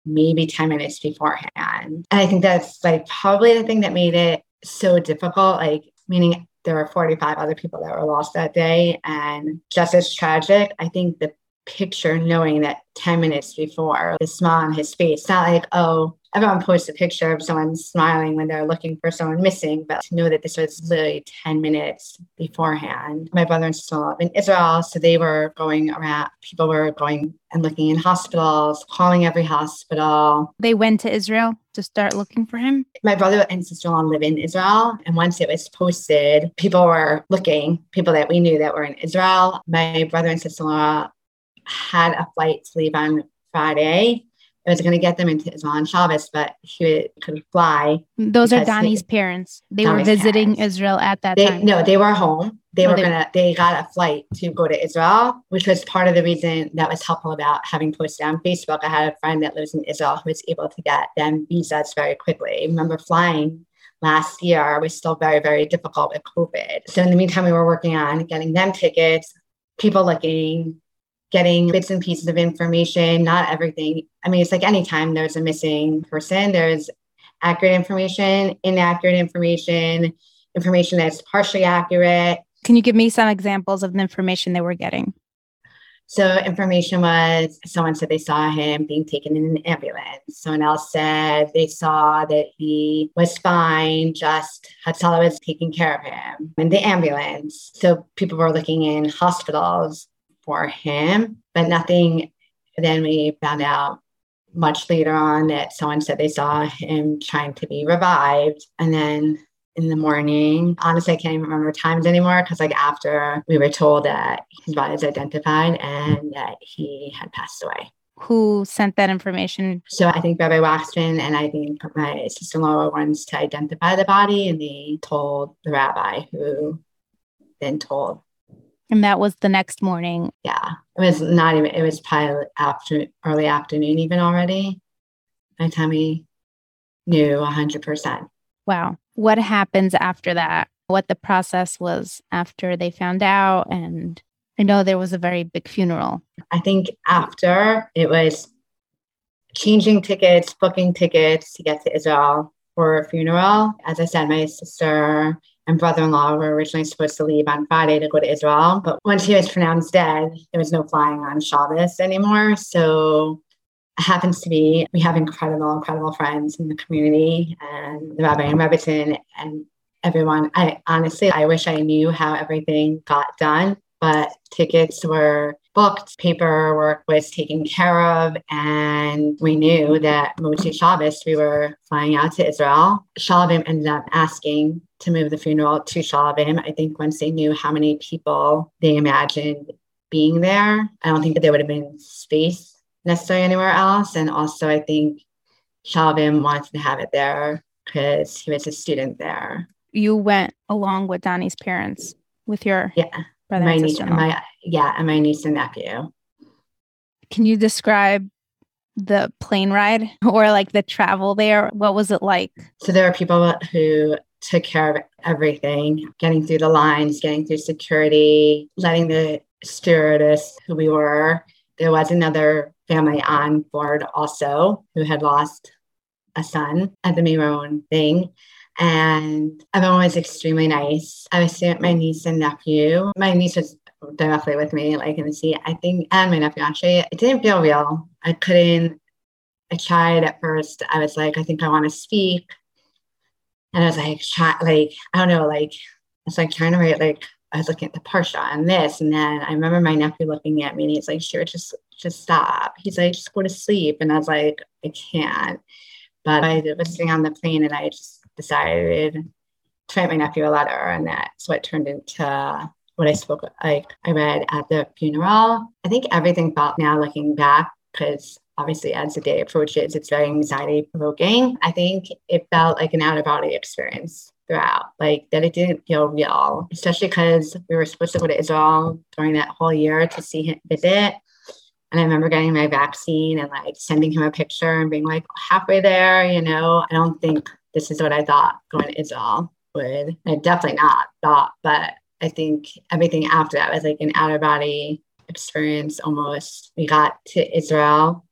maybe 0.05 0.47
10 0.47 0.69
minutes 0.69 1.01
beforehand. 1.01 1.51
And 1.57 2.07
I 2.13 2.27
think 2.27 2.43
that's 2.43 2.83
like 2.85 3.09
probably 3.09 3.59
the 3.59 3.65
thing 3.65 3.81
that 3.81 3.93
made 3.93 4.15
it 4.15 4.43
so 4.63 5.01
difficult. 5.01 5.57
Like, 5.57 5.83
meaning 6.07 6.47
there 6.67 6.75
were 6.75 6.89
45 6.89 7.39
other 7.39 7.55
people 7.55 7.81
that 7.83 7.99
were 7.99 8.05
lost 8.05 8.35
that 8.35 8.53
day. 8.53 9.01
And 9.05 9.61
just 9.71 9.95
as 9.95 10.13
tragic, 10.13 10.73
I 10.79 10.89
think 10.89 11.19
the 11.19 11.33
picture 11.67 12.19
knowing 12.19 12.63
that 12.63 12.79
10 12.95 13.21
minutes 13.21 13.55
before 13.55 14.17
the 14.21 14.27
smile 14.27 14.67
on 14.67 14.73
his 14.73 14.95
face, 14.95 15.21
it's 15.21 15.29
not 15.29 15.49
like, 15.49 15.67
oh, 15.73 16.17
everyone 16.35 16.63
posts 16.63 16.89
a 16.89 16.93
picture 16.93 17.33
of 17.33 17.43
someone 17.43 17.75
smiling 17.77 18.37
when 18.37 18.49
they're 18.49 18.67
looking 18.67 18.99
for 19.01 19.11
someone 19.11 19.41
missing, 19.43 19.85
but 19.89 20.03
to 20.03 20.15
know 20.15 20.29
that 20.29 20.43
this 20.43 20.57
was 20.57 20.83
literally 20.89 21.25
10 21.45 21.61
minutes 21.61 22.19
beforehand. 22.37 23.31
My 23.33 23.45
brother 23.45 23.67
and 23.67 23.77
sister 23.77 23.97
in 23.97 24.01
law 24.01 24.09
live 24.09 24.17
in 24.21 24.29
Israel, 24.31 24.83
so 24.83 24.99
they 24.99 25.19
were 25.19 25.53
going 25.57 25.91
around, 25.91 26.31
people 26.43 26.69
were 26.69 26.91
going 26.93 27.35
and 27.53 27.63
looking 27.63 27.89
in 27.89 27.97
hospitals, 27.97 28.85
calling 28.91 29.25
every 29.25 29.45
hospital. 29.45 30.55
They 30.59 30.75
went 30.75 31.01
to 31.01 31.13
Israel 31.13 31.55
to 31.77 31.83
start 31.83 32.15
looking 32.15 32.47
for 32.47 32.59
him? 32.59 32.85
My 33.03 33.15
brother 33.15 33.47
and 33.49 33.65
sister 33.65 33.89
in 33.89 33.95
law 33.95 34.01
live 34.01 34.23
in 34.23 34.39
Israel. 34.39 34.99
And 35.07 35.15
once 35.15 35.41
it 35.41 35.49
was 35.49 35.69
posted, 35.69 36.51
people 36.57 36.85
were 36.85 37.25
looking, 37.29 37.85
people 37.93 38.13
that 38.15 38.29
we 38.29 38.41
knew 38.41 38.59
that 38.59 38.75
were 38.75 38.85
in 38.85 38.95
Israel. 38.95 39.61
My 39.67 40.09
brother 40.11 40.29
and 40.29 40.41
sister 40.41 40.65
in 40.65 40.71
law 40.71 41.11
had 41.67 42.13
a 42.13 42.27
flight 42.35 42.65
to 42.65 42.79
leave 42.79 42.95
on 42.95 43.25
Friday 43.53 44.27
it 44.67 44.71
was 44.71 44.81
going 44.81 44.93
to 44.93 44.99
get 44.99 45.17
them 45.17 45.29
into 45.29 45.55
Israel 45.55 45.75
on 45.75 45.87
Shabbos, 45.87 46.29
but 46.33 46.57
he 46.63 47.09
could 47.23 47.45
fly. 47.53 48.01
Those 48.19 48.53
are 48.53 48.65
Donny's 48.65 49.01
he, 49.01 49.07
parents. 49.07 49.63
They 49.71 49.85
Donny's 49.85 50.09
were 50.09 50.17
visiting 50.17 50.57
parents. 50.57 50.75
Israel 50.75 50.99
at 50.99 51.23
that 51.23 51.37
they, 51.37 51.47
time. 51.47 51.65
No, 51.65 51.85
they 51.85 51.97
were 51.97 52.13
home. 52.13 52.59
They 52.73 52.85
oh, 52.85 52.91
were 52.91 52.97
they, 52.97 53.03
gonna. 53.03 53.31
They 53.33 53.55
got 53.55 53.85
a 53.85 53.89
flight 53.93 54.25
to 54.35 54.51
go 54.51 54.67
to 54.67 54.85
Israel, 54.85 55.41
which 55.51 55.69
was 55.69 55.85
part 55.85 56.09
of 56.09 56.17
the 56.17 56.23
reason 56.25 56.71
that 56.75 56.91
was 56.91 57.07
helpful 57.07 57.31
about 57.31 57.61
having 57.65 57.95
posted 57.95 58.27
on 58.27 58.39
Facebook. 58.39 58.81
I 58.83 58.89
had 58.89 59.13
a 59.13 59.17
friend 59.21 59.41
that 59.45 59.55
lives 59.55 59.73
in 59.73 59.85
Israel 59.85 60.17
who 60.17 60.31
was 60.31 60.43
able 60.49 60.69
to 60.69 60.83
get 60.83 61.11
them 61.17 61.47
visas 61.49 61.93
very 61.95 62.17
quickly. 62.17 62.65
I 62.65 62.67
remember 62.67 62.99
flying 62.99 63.65
last 64.03 64.43
year 64.43 64.81
was 64.81 64.97
still 64.97 65.15
very, 65.15 65.39
very 65.39 65.67
difficult 65.67 66.13
with 66.13 66.23
COVID. 66.37 66.81
So 66.89 67.03
in 67.03 67.11
the 67.11 67.17
meantime, 67.17 67.45
we 67.45 67.53
were 67.53 67.67
working 67.67 67.95
on 67.95 68.25
getting 68.25 68.53
them 68.53 68.73
tickets, 68.73 69.33
people 69.79 70.05
looking, 70.05 70.81
getting 71.33 71.71
bits 71.71 71.91
and 71.91 72.03
pieces 72.03 72.29
of 72.29 72.37
information, 72.37 73.25
not 73.25 73.51
everything. 73.51 74.03
I 74.25 74.29
mean, 74.29 74.43
it's 74.43 74.53
like 74.53 74.63
anytime 74.63 75.15
there's 75.15 75.37
a 75.37 75.41
missing 75.41 76.03
person, 76.03 76.53
there's 76.53 76.89
accurate 77.43 77.75
information, 77.75 78.57
inaccurate 78.63 79.15
information, 79.15 80.13
information 80.55 80.99
that's 80.99 81.23
partially 81.23 81.65
accurate. 81.65 82.39
Can 82.65 82.77
you 82.77 82.83
give 82.83 82.97
me 82.97 83.11
some 83.11 83.29
examples 83.29 83.83
of 83.83 83.93
the 83.93 83.99
information 83.99 84.53
they 84.53 84.61
were 84.61 84.75
getting? 84.75 85.13
So 86.09 86.39
information 86.39 87.01
was 87.01 87.59
someone 87.67 87.97
said 87.97 88.09
they 88.09 88.19
saw 88.19 88.51
him 88.51 88.87
being 88.87 89.05
taken 89.05 89.37
in 89.37 89.45
an 89.45 89.57
ambulance. 89.59 90.23
Someone 90.31 90.63
else 90.63 90.93
said 90.93 91.51
they 91.53 91.67
saw 91.67 92.25
that 92.25 92.47
he 92.57 93.11
was 93.17 93.37
fine, 93.39 94.15
just 94.15 94.73
Hatzalah 94.87 95.19
was 95.19 95.41
taking 95.41 95.73
care 95.73 95.97
of 95.97 96.05
him 96.05 96.55
in 96.59 96.69
the 96.69 96.79
ambulance. 96.79 97.73
So 97.75 98.07
people 98.15 98.39
were 98.39 98.53
looking 98.53 98.85
in 98.85 99.09
hospitals 99.09 100.07
for 100.47 100.67
him, 100.69 101.43
but 101.55 101.69
nothing. 101.69 102.33
Then 102.79 103.03
we 103.03 103.37
found 103.43 103.61
out 103.61 104.01
much 104.55 104.89
later 104.89 105.13
on 105.13 105.49
that 105.49 105.73
someone 105.75 106.01
said 106.01 106.17
they 106.17 106.29
saw 106.29 106.65
him 106.67 107.21
trying 107.21 107.53
to 107.55 107.67
be 107.67 107.85
revived. 107.87 108.65
And 108.79 108.95
then 108.95 109.39
in 109.75 109.89
the 109.91 109.97
morning, 109.97 110.77
honestly, 110.79 111.13
I 111.13 111.17
can't 111.17 111.35
even 111.35 111.45
remember 111.45 111.73
times 111.73 112.07
anymore 112.07 112.43
because, 112.43 112.61
like, 112.61 112.75
after 112.75 113.45
we 113.47 113.59
were 113.59 113.69
told 113.69 114.07
that 114.07 114.47
his 114.65 114.75
body 114.75 114.95
is 114.95 115.05
identified 115.05 115.79
and 115.81 116.33
that 116.33 116.57
he 116.61 117.15
had 117.19 117.31
passed 117.33 117.63
away. 117.63 117.91
Who 118.21 118.65
sent 118.67 118.97
that 118.97 119.11
information? 119.11 119.83
So 119.89 120.09
I 120.09 120.23
think 120.23 120.41
Rabbi 120.41 120.59
Waxman 120.59 121.19
and 121.21 121.37
I 121.37 121.51
think 121.51 121.83
my 121.95 122.27
sister-in-law 122.29 122.77
were 122.77 122.91
ones 122.91 123.27
to 123.27 123.39
identify 123.39 123.95
the 123.95 124.07
body, 124.07 124.49
and 124.49 124.59
they 124.59 124.99
told 125.03 125.57
the 125.65 125.73
rabbi, 125.73 126.23
who 126.33 126.81
then 127.61 127.79
told 127.79 128.21
and 128.91 129.05
that 129.05 129.19
was 129.19 129.35
the 129.37 129.49
next 129.49 129.83
morning. 129.83 130.33
Yeah. 130.45 130.73
It 130.97 131.01
was 131.01 131.21
not 131.21 131.57
even, 131.57 131.71
it 131.71 131.83
was 131.83 132.01
probably 132.01 132.47
after 132.59 133.07
early 133.25 133.47
afternoon, 133.47 133.99
even 133.99 134.19
already. 134.19 134.81
By 135.59 135.69
tummy 135.69 136.25
knew 137.07 137.37
100%. 137.39 138.29
Wow. 138.67 138.99
What 139.15 139.39
happens 139.39 139.95
after 139.95 140.35
that? 140.35 140.69
What 140.89 141.09
the 141.09 141.15
process 141.15 141.81
was 141.81 142.21
after 142.31 142.77
they 142.77 142.91
found 142.91 143.23
out? 143.23 143.69
And 143.71 144.23
I 144.59 144.63
know 144.63 144.83
there 144.83 144.99
was 144.99 145.13
a 145.13 145.19
very 145.19 145.43
big 145.43 145.69
funeral. 145.69 146.23
I 146.51 146.61
think 146.61 146.89
after 147.07 147.91
it 147.95 148.09
was 148.09 148.49
changing 149.55 150.03
tickets, 150.03 150.55
booking 150.55 150.95
tickets 150.95 151.55
to 151.55 151.63
get 151.63 151.83
to 151.85 151.97
Israel 151.97 152.55
for 152.75 152.99
a 152.99 153.09
funeral. 153.09 153.73
As 153.87 153.99
I 153.99 154.05
said, 154.05 154.29
my 154.29 154.45
sister 154.47 155.39
and 155.67 155.79
brother-in-law 155.79 156.37
were 156.37 156.55
originally 156.55 156.85
supposed 156.85 157.17
to 157.17 157.25
leave 157.25 157.49
on 157.49 157.67
Friday 157.67 157.99
to 157.99 158.09
go 158.09 158.21
to 158.21 158.31
Israel, 158.31 158.81
but 158.85 158.99
once 159.05 159.25
he 159.25 159.35
was 159.35 159.49
pronounced 159.49 159.93
dead, 159.93 160.31
there 160.53 160.59
was 160.59 160.73
no 160.73 160.83
flying 160.85 161.21
on 161.21 161.41
Shabbos 161.41 161.99
anymore. 161.99 162.57
So 162.57 163.43
it 163.99 164.03
happens 164.03 164.41
to 164.43 164.49
be 164.49 164.87
we 164.93 165.01
have 165.01 165.17
incredible, 165.17 165.73
incredible 165.73 166.13
friends 166.13 166.57
in 166.61 166.69
the 166.69 166.77
community, 166.77 167.57
and 167.61 168.17
the 168.17 168.23
rabbi 168.23 168.45
and 168.45 168.59
Rebbetzin 168.59 169.19
and 169.39 169.65
everyone. 170.05 170.51
I 170.55 170.81
honestly, 170.87 171.31
I 171.31 171.47
wish 171.47 171.67
I 171.67 171.77
knew 171.77 172.11
how 172.11 172.35
everything 172.35 173.03
got 173.05 173.37
done, 173.39 173.77
but 174.01 174.31
tickets 174.53 175.05
were 175.05 175.57
booked, 175.77 176.19
paperwork 176.19 177.05
was 177.07 177.31
taken 177.31 177.65
care 177.65 178.01
of, 178.01 178.35
and 178.51 179.39
we 179.43 179.55
knew 179.55 179.99
that 180.01 180.35
Motzei 180.39 180.75
Shabbos, 180.75 181.23
we 181.27 181.37
were 181.37 181.77
flying 181.87 182.17
out 182.17 182.33
to 182.33 182.49
Israel. 182.49 183.07
Shaalvim 183.19 183.63
ended 183.67 183.87
up 183.87 184.07
asking 184.11 184.81
to 185.01 185.11
move 185.11 185.31
the 185.31 185.37
funeral 185.37 185.81
to 185.81 186.01
Shaalvim. 186.01 186.67
I 186.67 186.73
think 186.73 186.99
once 186.99 187.21
they 187.21 187.31
knew 187.31 187.53
how 187.53 187.71
many 187.71 187.99
people 187.99 188.73
they 188.81 188.97
imagined 188.97 189.71
being 190.11 190.41
there, 190.41 190.89
I 191.03 191.09
don't 191.11 191.23
think 191.23 191.35
that 191.35 191.43
there 191.43 191.53
would 191.53 191.61
have 191.61 191.69
been 191.69 191.99
space 192.01 192.75
necessarily 193.05 193.45
anywhere 193.45 193.71
else. 193.71 194.17
And 194.17 194.31
also, 194.31 194.71
I 194.71 194.81
think 194.81 195.21
Shaalvim 195.87 196.43
wanted 196.43 196.73
to 196.73 196.79
have 196.79 197.01
it 197.01 197.11
there 197.13 197.63
because 197.85 198.39
he 198.39 198.51
was 198.51 198.67
a 198.67 198.73
student 198.73 199.19
there. 199.19 199.69
You 199.93 200.17
went 200.17 200.55
along 200.71 201.09
with 201.09 201.21
Donny's 201.21 201.55
parents 201.55 202.15
with 202.47 202.65
your 202.65 202.93
yeah 202.97 203.25
brother 203.49 203.65
my 203.65 203.77
niece, 203.77 204.01
my 204.01 204.41
yeah, 204.63 204.95
and 204.97 205.07
my 205.07 205.19
niece 205.19 205.45
and 205.45 205.55
nephew. 205.55 206.11
Can 207.31 207.47
you 207.47 207.57
describe 207.57 208.29
the 208.97 209.33
plane 209.41 209.71
ride 209.71 210.09
or 210.27 210.51
like 210.51 210.73
the 210.73 210.83
travel 210.83 211.35
there? 211.35 211.71
What 211.73 211.95
was 211.95 212.11
it 212.11 212.23
like? 212.23 212.53
So 212.79 212.93
there 212.93 213.09
are 213.09 213.15
people 213.15 213.55
who 213.73 214.17
took 214.41 214.63
care 214.63 214.97
of 214.97 215.03
everything, 215.25 216.09
getting 216.19 216.47
through 216.47 216.59
the 216.59 216.69
lines, 216.69 217.21
getting 217.21 217.47
through 217.47 217.59
security, 217.59 218.71
letting 218.77 219.09
the 219.09 219.41
stewardess 219.65 220.57
who 220.67 220.77
we 220.77 220.89
were. 220.89 221.45
There 221.79 221.91
was 221.91 222.11
another 222.11 222.75
family 222.89 223.23
on 223.23 223.63
board 223.73 224.05
also 224.15 224.85
who 224.95 225.05
had 225.05 225.23
lost 225.23 225.73
a 226.37 226.45
son 226.45 226.93
at 227.03 227.17
the 227.17 227.23
Meron 227.23 227.83
thing. 227.91 228.33
And 228.79 229.65
everyone 229.73 230.01
was 230.01 230.17
extremely 230.17 230.69
nice. 230.69 231.27
I 231.33 231.41
was 231.41 231.57
staying 231.57 231.75
with 231.75 231.83
my 231.83 231.95
niece 231.95 232.27
and 232.27 232.39
nephew. 232.39 233.11
My 233.17 233.33
niece 233.33 233.57
was 233.57 233.77
directly 234.17 234.57
with 234.57 234.73
me, 234.73 234.97
like 234.97 235.17
in 235.19 235.27
the 235.27 235.33
seat, 235.33 235.59
I 235.65 235.75
think, 235.75 236.09
and 236.11 236.31
my 236.31 236.39
nephew 236.39 236.63
actually. 236.63 236.99
It 236.99 237.19
didn't 237.19 237.43
feel 237.43 237.63
real. 237.63 238.09
I 238.23 238.35
couldn't, 238.35 239.01
I 239.73 239.77
tried 239.77 240.25
at 240.25 240.41
first. 240.41 240.83
I 240.91 240.99
was 240.99 241.17
like, 241.17 241.39
I 241.39 241.43
think 241.43 241.63
I 241.63 241.69
want 241.69 241.85
to 241.85 241.91
speak. 241.91 242.51
And 243.73 243.83
I 243.83 243.87
was 243.87 243.97
like, 243.97 244.21
try, 244.21 244.55
like, 244.63 244.93
I 245.13 245.19
don't 245.19 245.29
know, 245.29 245.47
like, 245.47 245.73
I 245.73 246.27
was 246.27 246.39
like 246.39 246.51
trying 246.51 246.73
to 246.73 246.79
write, 246.79 247.01
like, 247.01 247.25
I 247.53 247.59
was 247.59 247.69
looking 247.69 247.89
at 247.89 247.95
the 247.95 248.01
Parsha 248.01 248.41
and 248.53 248.69
this. 248.69 249.01
And 249.01 249.13
then 249.13 249.43
I 249.43 249.53
remember 249.53 249.81
my 249.81 249.95
nephew 249.95 250.27
looking 250.27 250.63
at 250.63 250.77
me 250.77 250.85
and 250.85 250.91
he's 250.93 251.09
like, 251.09 251.23
sure, 251.23 251.45
just, 251.45 251.75
just 251.97 252.23
stop. 252.23 252.75
He's 252.79 252.99
like, 252.99 253.13
just 253.13 253.33
go 253.33 253.43
to 253.43 253.49
sleep. 253.49 253.99
And 254.01 254.13
I 254.13 254.19
was 254.19 254.29
like, 254.29 254.61
I 254.85 254.93
can't. 255.13 255.61
But 256.25 256.45
I 256.45 256.63
was 256.77 256.91
sitting 256.91 257.11
on 257.11 257.23
the 257.23 257.31
plane 257.31 257.65
and 257.65 257.73
I 257.73 257.89
just 257.89 258.16
decided 258.37 259.29
to 259.89 260.01
write 260.01 260.11
my 260.11 260.17
nephew 260.17 260.47
a 260.47 260.51
letter. 260.51 260.71
And 260.71 261.07
that's 261.07 261.49
what 261.49 261.63
turned 261.63 261.89
into 261.89 262.71
what 262.97 263.09
I 263.09 263.13
spoke, 263.13 263.43
like 263.63 263.87
I 264.05 264.13
read 264.13 264.45
at 264.51 264.69
the 264.69 264.89
funeral. 264.99 265.69
I 265.85 265.89
think 265.89 266.07
everything 266.11 266.55
felt 266.55 266.79
now 266.79 266.99
looking 266.99 267.35
back, 267.35 267.71
because 267.93 268.39
obviously 268.59 268.95
as 268.95 269.15
the 269.15 269.21
day 269.21 269.43
approaches, 269.43 269.95
it's 269.95 270.09
very 270.09 270.25
anxiety 270.25 270.89
provoking. 270.91 271.59
I 271.63 271.73
think 271.73 272.07
it 272.29 272.47
felt 272.51 272.79
like 272.79 272.95
an 272.95 273.03
out 273.03 273.19
of 273.19 273.25
body 273.27 273.55
experience 273.55 274.33
throughout, 274.49 274.87
like 274.99 275.27
that 275.31 275.45
it 275.45 275.53
didn't 275.53 275.87
feel 275.87 276.07
real, 276.07 276.69
especially 276.73 277.09
because 277.09 277.55
we 277.69 277.77
were 277.77 277.85
supposed 277.85 278.13
to 278.13 278.19
go 278.19 278.27
to 278.27 278.39
Israel 278.39 278.99
during 279.17 279.35
that 279.35 279.49
whole 279.49 279.73
year 279.73 280.07
to 280.07 280.23
see 280.23 280.45
him 280.45 280.61
visit. 280.67 281.15
And 281.93 282.01
I 282.01 282.05
remember 282.05 282.29
getting 282.29 282.55
my 282.55 282.67
vaccine 282.67 283.39
and 283.39 283.51
like 283.51 283.75
sending 283.77 284.11
him 284.11 284.23
a 284.23 284.31
picture 284.31 284.81
and 284.81 284.91
being 284.91 285.05
like, 285.05 285.25
halfway 285.51 285.81
there, 285.81 286.25
you 286.25 286.41
know, 286.43 286.85
I 286.91 286.95
don't 286.95 287.21
think 287.21 287.51
this 287.77 287.91
is 287.91 288.01
what 288.01 288.13
I 288.13 288.25
thought 288.25 288.57
going 288.73 288.89
to 288.89 288.99
Israel 288.99 289.53
would. 289.75 290.17
I 290.27 290.37
definitely 290.37 290.79
not 290.79 291.09
thought, 291.23 291.53
but 291.63 291.93
I 292.23 292.31
think 292.31 292.69
everything 292.91 293.27
after 293.27 293.59
that 293.59 293.73
was 293.73 293.85
like 293.85 293.99
an 294.01 294.13
out 294.15 294.33
of 294.33 294.41
body 294.41 295.03
experience 295.29 296.01
almost. 296.01 296.73
We 296.75 296.87
got 296.87 297.23
to 297.27 297.57
Israel 297.57 298.25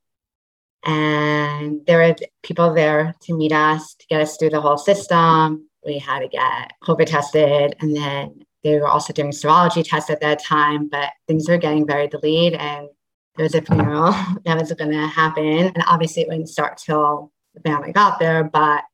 and 0.82 1.84
there 1.86 1.98
were 1.98 2.16
people 2.42 2.72
there 2.72 3.14
to 3.20 3.36
meet 3.36 3.52
us, 3.52 3.94
to 3.96 4.06
get 4.06 4.22
us 4.22 4.38
through 4.38 4.48
the 4.48 4.62
whole 4.62 4.78
system. 4.78 5.68
We 5.84 5.98
had 5.98 6.20
to 6.20 6.28
get 6.28 6.72
COVID 6.82 7.04
tested 7.04 7.76
and 7.80 7.94
then 7.94 8.44
they 8.62 8.78
were 8.78 8.88
also 8.88 9.12
doing 9.12 9.30
serology 9.30 9.86
tests 9.86 10.08
at 10.08 10.22
that 10.22 10.42
time, 10.42 10.88
but 10.88 11.10
things 11.28 11.50
were 11.50 11.58
getting 11.58 11.86
very 11.86 12.08
delayed 12.08 12.54
and 12.54 12.88
there 13.36 13.44
was 13.44 13.54
a 13.54 13.60
funeral 13.60 14.12
that 14.46 14.58
was 14.58 14.72
going 14.72 14.92
to 14.92 15.06
happen. 15.06 15.44
And 15.44 15.84
obviously 15.86 16.22
it 16.22 16.28
wouldn't 16.28 16.48
start 16.48 16.78
till 16.78 17.30
the 17.54 17.60
family 17.60 17.92
got 17.92 18.18
there, 18.18 18.42
but 18.42 18.84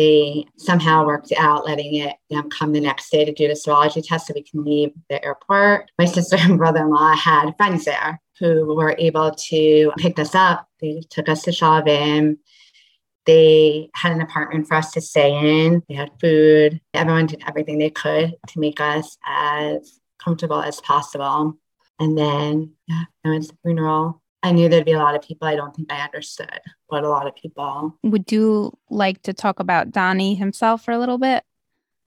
they 0.00 0.46
somehow 0.56 1.04
worked 1.04 1.30
out 1.36 1.66
letting 1.66 1.96
it 1.96 2.16
come 2.48 2.72
the 2.72 2.80
next 2.80 3.10
day 3.10 3.22
to 3.22 3.32
do 3.32 3.46
the 3.46 3.52
serology 3.52 4.02
test 4.02 4.26
so 4.26 4.32
we 4.34 4.42
can 4.42 4.64
leave 4.64 4.92
the 5.10 5.22
airport. 5.22 5.90
My 5.98 6.06
sister 6.06 6.36
and 6.38 6.56
brother-in-law 6.56 7.16
had 7.16 7.52
friends 7.58 7.84
there 7.84 8.18
who 8.38 8.74
were 8.74 8.96
able 8.98 9.32
to 9.32 9.92
pick 9.98 10.18
us 10.18 10.34
up. 10.34 10.66
They 10.80 11.02
took 11.10 11.28
us 11.28 11.42
to 11.42 11.50
Shaalvim. 11.50 12.38
They 13.26 13.90
had 13.94 14.12
an 14.12 14.22
apartment 14.22 14.68
for 14.68 14.74
us 14.74 14.90
to 14.92 15.02
stay 15.02 15.66
in. 15.66 15.82
They 15.86 15.96
had 15.96 16.12
food. 16.18 16.80
Everyone 16.94 17.26
did 17.26 17.42
everything 17.46 17.76
they 17.76 17.90
could 17.90 18.34
to 18.48 18.58
make 18.58 18.80
us 18.80 19.18
as 19.26 20.00
comfortable 20.18 20.62
as 20.62 20.80
possible. 20.80 21.58
And 21.98 22.16
then, 22.16 22.72
yeah, 22.88 23.02
I 23.22 23.28
went 23.28 23.42
to 23.44 23.48
the 23.50 23.58
funeral. 23.62 24.19
I 24.42 24.52
knew 24.52 24.68
there'd 24.68 24.84
be 24.84 24.92
a 24.92 24.98
lot 24.98 25.14
of 25.14 25.22
people. 25.22 25.46
I 25.46 25.56
don't 25.56 25.74
think 25.74 25.92
I 25.92 26.02
understood 26.02 26.60
what 26.86 27.04
a 27.04 27.08
lot 27.08 27.26
of 27.26 27.36
people. 27.36 27.96
Would 28.02 28.32
you 28.32 28.76
like 28.88 29.22
to 29.22 29.32
talk 29.32 29.60
about 29.60 29.90
Donny 29.90 30.34
himself 30.34 30.84
for 30.84 30.92
a 30.92 30.98
little 30.98 31.18
bit? 31.18 31.44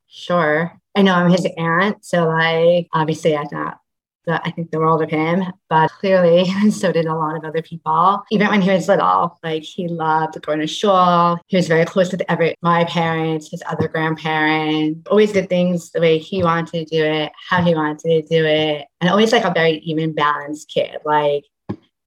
Sure. 0.08 0.80
I 0.96 1.02
know 1.02 1.14
I'm 1.16 1.32
his 1.32 1.48
aunt, 1.58 2.06
so 2.06 2.28
like 2.28 2.88
obviously 2.94 3.36
I 3.36 3.46
thought 3.46 3.80
that 4.26 4.42
I 4.46 4.52
think 4.52 4.72
the 4.72 4.80
world 4.80 5.02
of 5.02 5.10
him, 5.10 5.44
but 5.70 5.92
clearly 5.92 6.46
so 6.72 6.92
did 6.92 7.06
a 7.06 7.16
lot 7.16 7.36
of 7.36 7.44
other 7.44 7.62
people. 7.62 8.24
Even 8.32 8.48
when 8.48 8.62
he 8.62 8.70
was 8.70 8.88
little, 8.88 9.38
like 9.44 9.64
he 9.64 9.88
loved 9.88 10.42
going 10.42 10.60
to 10.60 10.68
shul. 10.68 11.40
He 11.48 11.58
was 11.58 11.68
very 11.68 11.86
close 11.86 12.12
with 12.12 12.22
every 12.30 12.56
my 12.62 12.86
parents, 12.86 13.50
his 13.50 13.64
other 13.66 13.88
grandparents. 13.88 15.02
Always 15.10 15.34
did 15.34 15.50
things 15.50 15.92
the 15.92 16.00
way 16.00 16.18
he 16.18 16.44
wanted 16.44 16.88
to 16.88 16.96
do 16.96 17.04
it, 17.04 17.32
how 17.50 17.62
he 17.62 17.76
wanted 17.76 18.00
to 18.00 18.22
do 18.22 18.46
it, 18.46 18.88
and 19.02 19.10
always 19.10 19.32
like 19.32 19.46
a 19.46 19.54
very 19.54 19.78
even 19.80 20.14
balanced 20.14 20.70
kid. 20.70 20.98
Like 21.06 21.46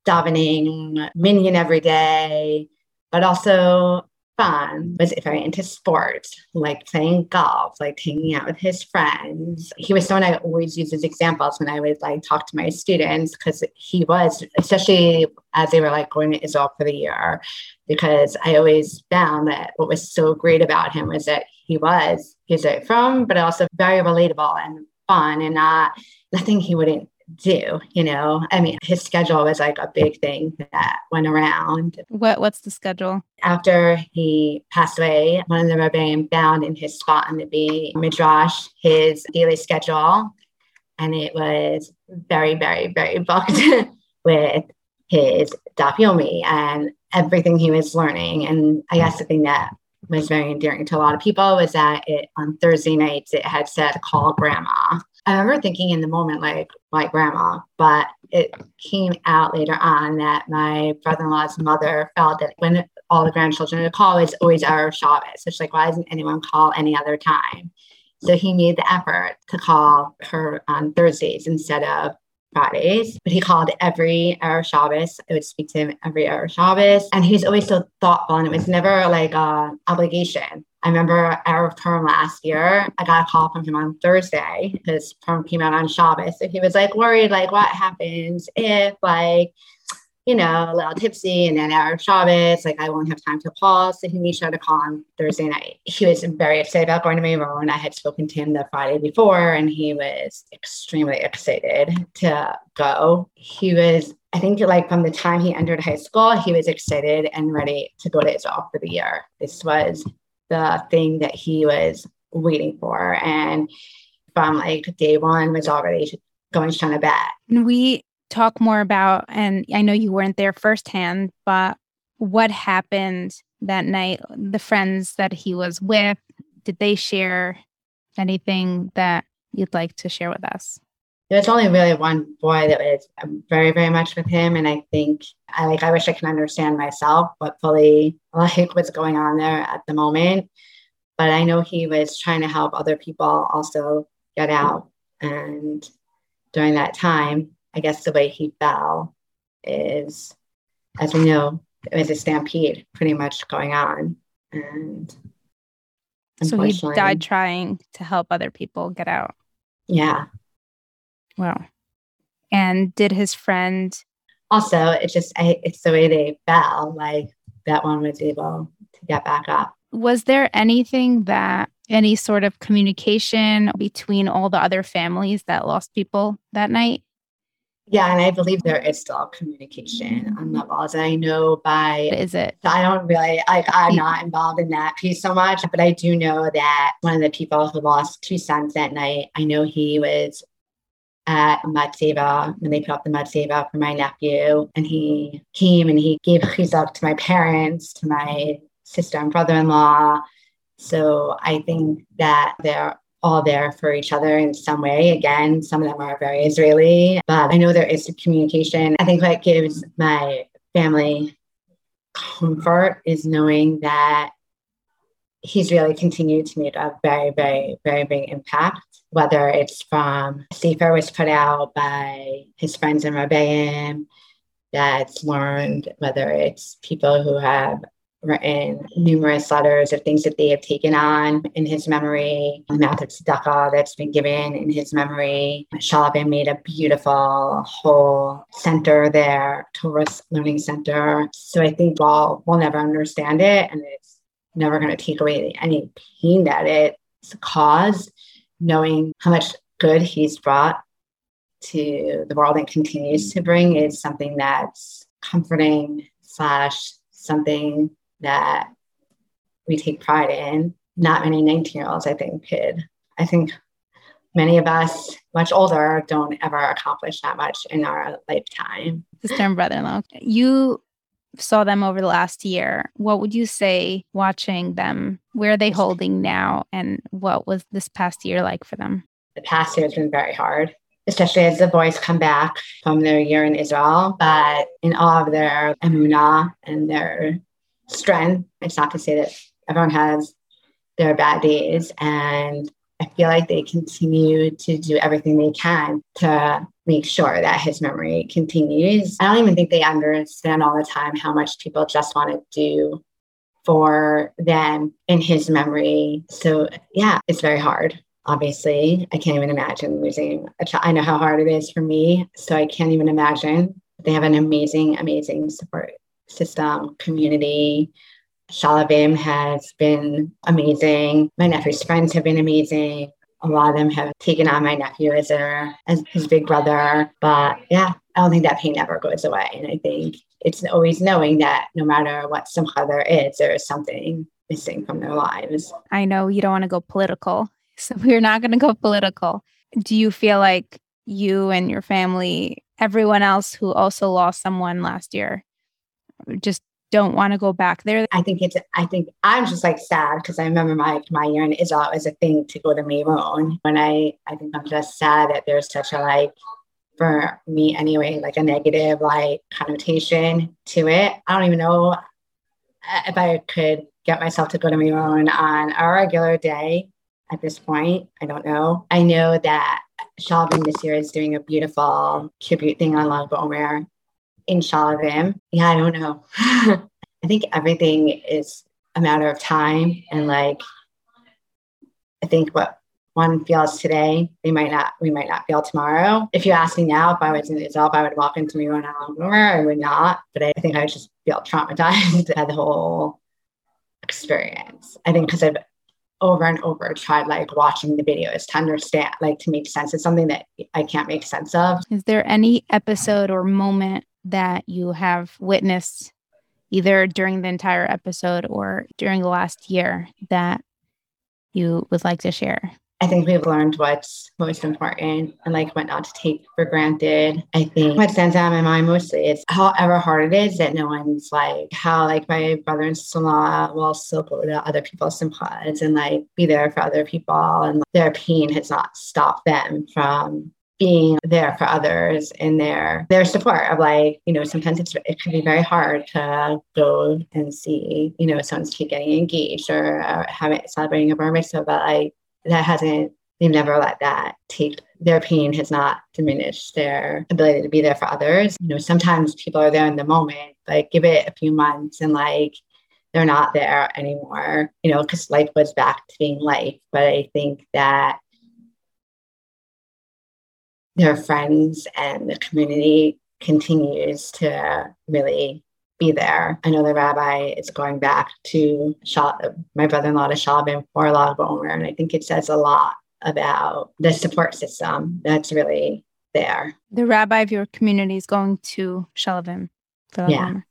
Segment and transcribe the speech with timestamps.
[0.07, 2.69] davening, minyan every day,
[3.11, 8.83] but also fun was very into sports, like playing golf, like hanging out with his
[8.83, 9.73] friends.
[9.79, 12.69] He was someone I always use as examples when I would like talk to my
[12.69, 17.41] students because he was, especially as they were like going to Israel for the year,
[17.89, 22.37] because I always found that what was so great about him was that he was,
[22.45, 25.93] he's from, but also very relatable and fun and not
[26.33, 28.47] nothing he wouldn't do you know?
[28.51, 32.01] I mean his schedule was like a big thing that went around.
[32.09, 33.23] What what's the schedule?
[33.43, 37.93] After he passed away one of the rebbeim found in his spot in the b
[37.97, 40.31] midrash his daily schedule
[40.99, 43.61] and it was very very very booked
[44.25, 44.65] with
[45.09, 48.47] his daf yomi and everything he was learning.
[48.47, 49.71] And i guess the thing that
[50.09, 53.45] was very endearing to a lot of people was that it on thursday nights it
[53.45, 58.55] had said call grandma I remember thinking in the moment, like, my grandma, but it
[58.79, 63.33] came out later on that my brother in law's mother felt that when all the
[63.33, 65.43] grandchildren would call, it's always Erev Shabbos.
[65.43, 67.71] So she's like, why doesn't anyone call any other time?
[68.23, 72.13] So he made the effort to call her on Thursdays instead of
[72.55, 75.21] Fridays, but he called every Erev Shabbos.
[75.31, 77.09] I would speak to him every Erev Shabbos.
[77.13, 80.65] And he's always so thoughtful and it was never like a obligation.
[80.87, 84.81] I remember our term last year, I got a call from him on Thursday.
[84.85, 86.39] His term came out on Shabbos.
[86.39, 89.53] So he was like worried, like what happens if like
[90.27, 93.51] you know, a little tipsy and then Erev Shabbos, like I won't have time to
[93.53, 94.01] pause.
[94.01, 95.79] So he made sure to call on Thursday night.
[95.85, 97.71] He was very excited about going to Meron.
[97.71, 103.29] I had spoken to him the Friday before and he was extremely excited to go.
[103.35, 107.29] He was, I think like from the time he entered high school, he was excited
[107.33, 109.25] and ready to go to Israel for the year.
[109.41, 110.05] This was
[110.49, 113.15] the thing that he was waiting for.
[113.25, 113.71] And
[114.35, 116.21] from like day one was already
[116.53, 117.13] going to Shana Bet.
[117.49, 121.77] We talk more about, and I know you weren't there firsthand, but
[122.19, 124.21] what happened that night?
[124.37, 126.19] The friends that he was with,
[126.65, 127.59] did they share
[128.19, 130.79] anything that you'd like to share with us?
[131.29, 134.69] There was only really one boy that was um, very, very much with him, and
[134.69, 135.83] I think I like.
[135.83, 139.95] I wish I could understand myself what fully like what's going on there at the
[139.95, 140.49] moment.
[141.19, 144.07] But I know he was trying to help other people also
[144.37, 144.91] get out,
[145.21, 145.89] and
[146.53, 149.15] during that time, I guess the way he fell
[149.65, 150.35] is,
[151.01, 154.17] as we know, it was a stampede pretty much going on.
[154.53, 155.15] And
[156.43, 159.35] so he died trying to help other people get out.
[159.89, 160.27] Yeah.
[161.39, 161.65] Wow.
[162.53, 163.97] And did his friend
[164.51, 167.29] also it just it's the way they fell like
[167.67, 172.59] that one was able to get back up was there anything that any sort of
[172.59, 177.03] communication between all the other families that lost people that night
[177.89, 180.95] yeah, and I believe there is still communication on levels.
[180.95, 182.57] And I know by is it?
[182.65, 186.17] I don't really like I'm not involved in that piece so much, but I do
[186.17, 190.01] know that one of the people who lost two sons that night, I know he
[190.01, 190.43] was
[191.27, 191.95] at Mud
[192.59, 194.69] when they put up the Mud for my nephew.
[194.75, 200.23] And he came and he gave chizuk to my parents, to my sister and brother-in-law.
[200.79, 205.11] So I think that they're all there for each other in some way.
[205.11, 208.95] Again, some of them are very Israeli, but I know there is communication.
[209.01, 211.37] I think what gives my family
[212.15, 214.31] comfort is knowing that
[215.41, 220.93] he's really continued to make a very, very, very big impact, whether it's from sefer
[220.93, 224.07] was put out by his friends in Rabbeim
[224.73, 227.79] that's learned, whether it's people who have
[228.23, 233.01] written numerous letters of things that they have taken on in his memory, the math
[233.03, 235.69] of tzedakah that's been given in his memory.
[235.77, 241.29] Shaalvim made a beautiful whole center there, Torah Learning Center.
[241.33, 244.19] So I think we'll, we'll never understand it and it's
[244.55, 248.11] never going to take away any pain that it's caused,
[248.61, 250.81] knowing how much good he's brought
[251.61, 258.69] to the world and continues to bring is something that's comforting slash something that
[259.67, 260.75] we take pride in.
[260.97, 262.87] Not many 19 year olds, I think, could.
[263.19, 263.53] I think
[264.35, 269.05] many of us, much older, don't ever accomplish that much in our lifetime.
[269.23, 270.81] Sister and brother in law, you
[271.41, 272.91] saw them over the last year.
[272.97, 275.21] What would you say watching them?
[275.33, 276.65] Where are they holding now?
[276.73, 279.05] And what was this past year like for them?
[279.35, 280.75] The past year has been very hard
[281.07, 285.33] especially as the boys come back from their year in Israel, but in all of
[285.33, 287.39] their emunah and their
[287.89, 288.47] strength.
[288.61, 289.31] It's not to say that
[289.69, 290.35] everyone has
[290.99, 291.93] their bad days.
[291.99, 292.71] And
[293.01, 297.81] I feel like they continue to do everything they can to make sure that his
[297.81, 299.17] memory continues.
[299.21, 302.43] I don't even think they understand all the time how much people just want to
[302.53, 303.03] do
[303.65, 306.25] for them in his memory.
[306.31, 307.99] So, yeah, it's very hard.
[308.25, 310.85] Obviously, I can't even imagine losing a child.
[310.87, 312.29] I know how hard it is for me.
[312.37, 313.81] So, I can't even imagine.
[314.05, 315.93] They have an amazing, amazing support
[316.29, 317.93] system, community.
[318.51, 321.31] Shaalvim has been amazing.
[321.37, 323.11] My nephew's friends have been amazing.
[323.43, 327.13] A lot of them have taken on my nephew as their as his big brother.
[327.21, 329.49] But yeah, I don't think that pain ever goes away.
[329.55, 333.67] And I think it's always knowing that no matter what simcha there is, there is
[333.67, 335.73] something missing from their lives.
[335.91, 339.45] I know you don't want to go political, so we're not going to go political.
[339.79, 345.15] Do you feel like you and your family, everyone else who also lost someone last
[345.15, 345.45] year,
[346.41, 348.07] just don't want to go back there.
[348.13, 351.43] I think it's, I think I'm just like sad because I remember my, my year
[351.43, 353.59] in Israel was a thing to go to Meron.
[353.63, 356.33] When I, I think I'm just sad that there's such a like,
[356.97, 361.13] for me anyway, like a negative like connotation to it.
[361.27, 365.73] I don't even know uh, if I could get myself to go to Meron on
[365.73, 366.89] a regular day
[367.31, 368.09] at this point.
[368.23, 368.87] I don't know.
[368.91, 369.81] I know that
[370.21, 373.87] Shaalvim this year is doing a beautiful tribute thing on Lag BaOmer
[374.47, 375.39] in Shaalvim.
[375.53, 376.25] Yeah, I don't know.
[376.37, 380.03] I think everything is a matter of time.
[380.11, 380.61] And like,
[382.23, 382.79] I think what
[383.15, 386.29] one feels today, they might not, we might not feel tomorrow.
[386.33, 388.59] If you ask me now, if I was in Israel, if I would walk into
[388.59, 390.21] Meron I would not.
[390.35, 393.21] But I think I would just feel traumatized by the whole
[394.03, 394.97] experience.
[395.07, 395.57] I think because I've
[396.21, 399.93] over and over tried like watching the videos to understand, like to make sense.
[399.93, 401.81] It's something that I can't make sense of.
[401.91, 406.13] Is there any episode or moment that you have witnessed
[406.71, 410.63] either during the entire episode or during the last year that
[411.53, 412.73] you would like to share?
[413.01, 417.45] I think we've learned what's most important and like what not to take for granted.
[417.55, 420.73] I think what stands out in my mind mostly is however hard it is that
[420.73, 425.19] no one's like how like my brother and sister-in-law will still go to other people's
[425.19, 429.87] sympathies and like be there for other people and their pain has not stopped them
[429.93, 434.95] from being there for others and their their support of like you know sometimes it's
[435.07, 439.71] it can be very hard to go and see you know someone's kid getting engaged
[439.71, 442.13] or, or having celebrating a bar mitzvah but like
[442.45, 443.11] that hasn't
[443.41, 447.95] they've never let that take their pain has not diminished their ability to be there
[447.95, 451.35] for others you know sometimes people are there in the moment but give it a
[451.39, 452.55] few months and like
[453.17, 456.77] they're not there anymore, you know, because life was back to being life.
[456.93, 458.19] But I think that
[460.97, 465.63] their friends and the community continues to really
[465.99, 466.59] be there.
[466.65, 469.39] I know the rabbi is going back to Shal-
[469.75, 473.93] my brother-in-law to Shaalvim for Lag BaOmer, and I think it says a lot about
[473.99, 476.05] the support system that's really
[476.35, 476.75] there.
[476.91, 479.69] The rabbi of your community is going to Shaalvim
[480.13, 480.49] for Yeah.
[480.49, 480.63] Bomer.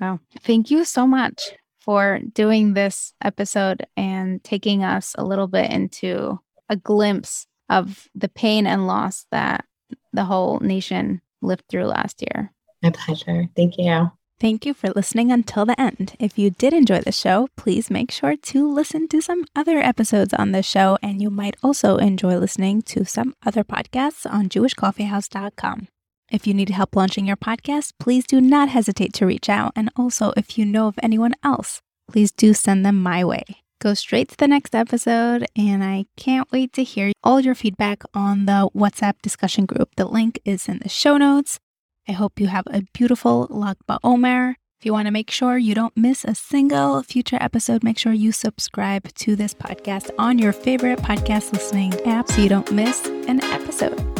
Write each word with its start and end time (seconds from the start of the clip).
Wow. 0.00 0.20
Thank 0.42 0.70
you 0.70 0.84
so 0.84 1.06
much 1.06 1.50
for 1.80 2.20
doing 2.32 2.72
this 2.72 3.12
episode 3.22 3.86
and 3.96 4.42
taking 4.42 4.82
us 4.82 5.14
a 5.18 5.24
little 5.24 5.46
bit 5.46 5.70
into 5.70 6.40
a 6.70 6.76
glimpse 6.76 7.46
of 7.68 8.08
the 8.14 8.28
pain 8.28 8.66
and 8.66 8.86
loss 8.86 9.26
that 9.30 9.64
the 10.12 10.24
whole 10.24 10.58
nation 10.60 11.20
lived 11.42 11.64
through 11.68 11.86
last 11.86 12.22
year. 12.22 12.52
My 12.82 12.90
pleasure. 12.90 13.48
Thank 13.56 13.78
you. 13.78 14.10
Thank 14.40 14.66
you 14.66 14.74
for 14.74 14.90
listening 14.90 15.30
until 15.30 15.64
the 15.64 15.80
end. 15.80 16.16
If 16.18 16.38
you 16.38 16.50
did 16.50 16.72
enjoy 16.72 17.00
the 17.00 17.12
show, 17.12 17.48
please 17.56 17.88
make 17.88 18.10
sure 18.10 18.36
to 18.36 18.70
listen 18.70 19.08
to 19.08 19.22
some 19.22 19.46
other 19.54 19.78
episodes 19.78 20.34
on 20.34 20.52
this 20.52 20.66
show, 20.66 20.98
and 21.02 21.22
you 21.22 21.30
might 21.30 21.56
also 21.62 21.96
enjoy 21.96 22.36
listening 22.36 22.82
to 22.82 23.04
some 23.04 23.34
other 23.46 23.64
podcasts 23.64 24.30
on 24.30 24.48
jewishcoffeehouse.com. 24.48 25.88
If 26.30 26.46
you 26.46 26.54
need 26.54 26.70
help 26.70 26.96
launching 26.96 27.26
your 27.26 27.36
podcast, 27.36 27.92
please 28.00 28.26
do 28.26 28.40
not 28.40 28.68
hesitate 28.68 29.12
to 29.14 29.26
reach 29.26 29.48
out. 29.48 29.72
And 29.76 29.90
also, 29.96 30.32
if 30.36 30.58
you 30.58 30.64
know 30.64 30.88
of 30.88 30.98
anyone 31.02 31.34
else, 31.44 31.80
please 32.10 32.32
do 32.32 32.52
send 32.54 32.84
them 32.84 33.02
my 33.02 33.24
way. 33.24 33.63
Go 33.80 33.94
straight 33.94 34.28
to 34.30 34.36
the 34.36 34.48
next 34.48 34.74
episode, 34.74 35.46
and 35.56 35.84
I 35.84 36.06
can't 36.16 36.50
wait 36.50 36.72
to 36.74 36.84
hear 36.84 37.12
all 37.22 37.40
your 37.40 37.54
feedback 37.54 38.02
on 38.14 38.46
the 38.46 38.70
WhatsApp 38.74 39.14
discussion 39.22 39.66
group. 39.66 39.90
The 39.96 40.06
link 40.06 40.40
is 40.44 40.68
in 40.68 40.78
the 40.78 40.88
show 40.88 41.16
notes. 41.16 41.58
I 42.08 42.12
hope 42.12 42.40
you 42.40 42.46
have 42.48 42.66
a 42.68 42.82
beautiful 42.92 43.46
Lag 43.50 43.76
BaOmer. 43.88 44.54
If 44.80 44.86
you 44.86 44.92
want 44.92 45.06
to 45.06 45.12
make 45.12 45.30
sure 45.30 45.56
you 45.56 45.74
don't 45.74 45.96
miss 45.96 46.24
a 46.24 46.34
single 46.34 47.02
future 47.02 47.38
episode, 47.40 47.82
make 47.82 47.98
sure 47.98 48.12
you 48.12 48.32
subscribe 48.32 49.12
to 49.14 49.36
this 49.36 49.54
podcast 49.54 50.10
on 50.18 50.38
your 50.38 50.52
favorite 50.52 50.98
podcast 50.98 51.52
listening 51.52 51.94
app 52.06 52.28
so 52.28 52.42
you 52.42 52.48
don't 52.48 52.70
miss 52.70 53.06
an 53.06 53.42
episode. 53.44 54.13